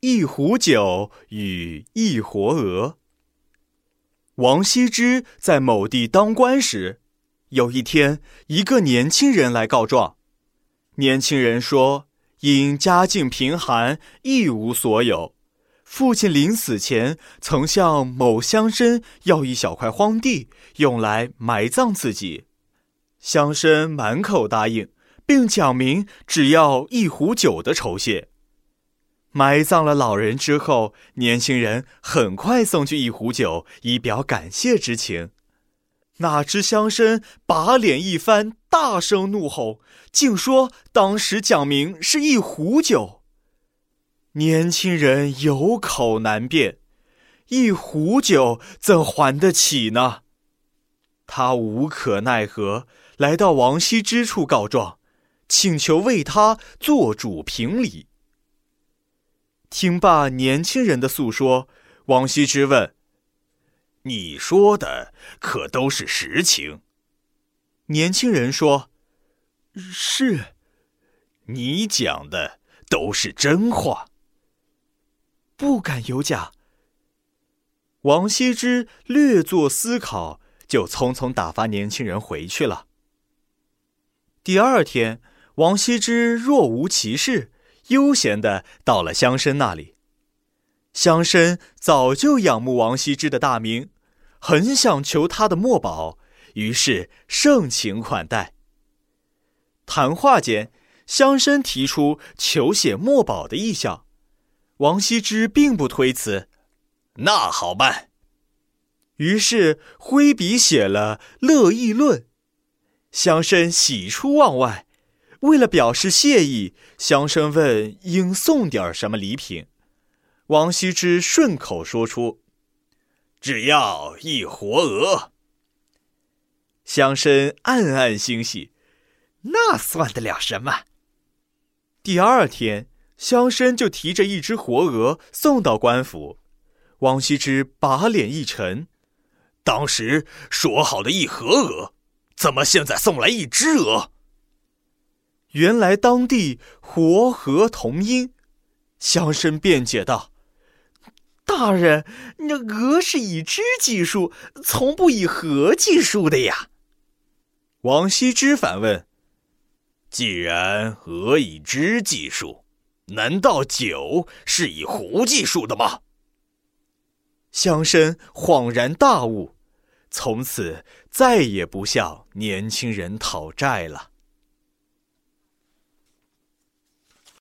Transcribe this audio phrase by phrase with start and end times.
[0.00, 2.98] 一壶酒与一活鹅。
[4.36, 7.00] 王羲之在某地当官时，
[7.48, 10.14] 有一天，一个年轻人来告状。
[10.96, 12.06] 年轻人说，
[12.40, 15.34] 因家境贫寒，一无所有，
[15.82, 22.44] 父亲临死前曾向某乡绅要一小块荒地，用来埋葬自己。
[23.18, 24.88] 乡绅满口答应，
[25.26, 28.28] 并讲明只要一壶酒的酬谢。
[29.38, 35.30] 埋葬了老人之后，年轻人很快送去一壶酒，以表感谢之情。
[36.16, 39.78] 哪知乡绅把脸一翻，大声怒吼，
[40.10, 43.22] 竟说当时讲明是一壶酒。
[44.32, 46.78] 年轻人有口难辩，
[47.50, 50.22] 一壶酒怎还得起呢？
[51.28, 54.98] 他无可奈何，来到王羲之处告状，
[55.48, 58.07] 请求为他做主评理。
[59.70, 61.68] 听罢年轻人的诉说，
[62.06, 62.94] 王羲之问
[64.02, 66.80] ：“你说的可都是实情？”
[67.86, 68.90] 年轻人说
[69.76, 70.54] ：“是。”
[71.50, 74.06] 你讲的都是真话，
[75.56, 76.52] 不敢有假。
[78.02, 82.86] 王羲之略作思考，就匆匆打发年轻人回去了。
[84.44, 85.22] 第二天，
[85.54, 87.50] 王羲之若无其事。
[87.88, 89.94] 悠闲的到了乡绅那里，
[90.92, 93.90] 乡绅早就仰慕王羲之的大名，
[94.38, 96.18] 很想求他的墨宝，
[96.54, 98.52] 于是盛情款待。
[99.86, 100.70] 谈话间，
[101.06, 104.04] 乡绅提出求写墨宝的意向，
[104.78, 106.48] 王羲之并不推辞，
[107.14, 108.10] 那好办。
[109.16, 112.20] 于是挥笔写了《乐毅论》，
[113.10, 114.84] 乡绅喜出望外。
[115.40, 119.66] 为了表示谢意，乡绅问应送点什么礼品。
[120.48, 122.40] 王羲之顺口说出
[123.40, 125.32] ：“只要一活鹅。”
[126.84, 128.72] 乡绅暗暗欣喜，
[129.42, 130.84] 那算得了什么？
[132.02, 136.38] 第二天，乡绅就提着一只活鹅送到官府。
[137.00, 138.88] 王羲之把脸一沉
[139.62, 141.94] ：“当时说好的一盒鹅，
[142.34, 144.10] 怎么现在送来一只鹅？”
[145.52, 148.32] 原来当地活和同音，
[148.98, 150.30] 乡绅辩解道
[151.46, 152.04] ：“大人，
[152.38, 154.32] 那鹅是以只计数，
[154.62, 156.68] 从不以河计数的呀。”
[157.82, 159.06] 王羲之反问
[160.10, 162.64] ：“既然鹅以只计数，
[163.06, 166.00] 难道酒是以壶计数的吗？”
[167.50, 169.56] 乡绅恍然大悟，
[170.10, 174.10] 从此再也不向年轻人讨债了。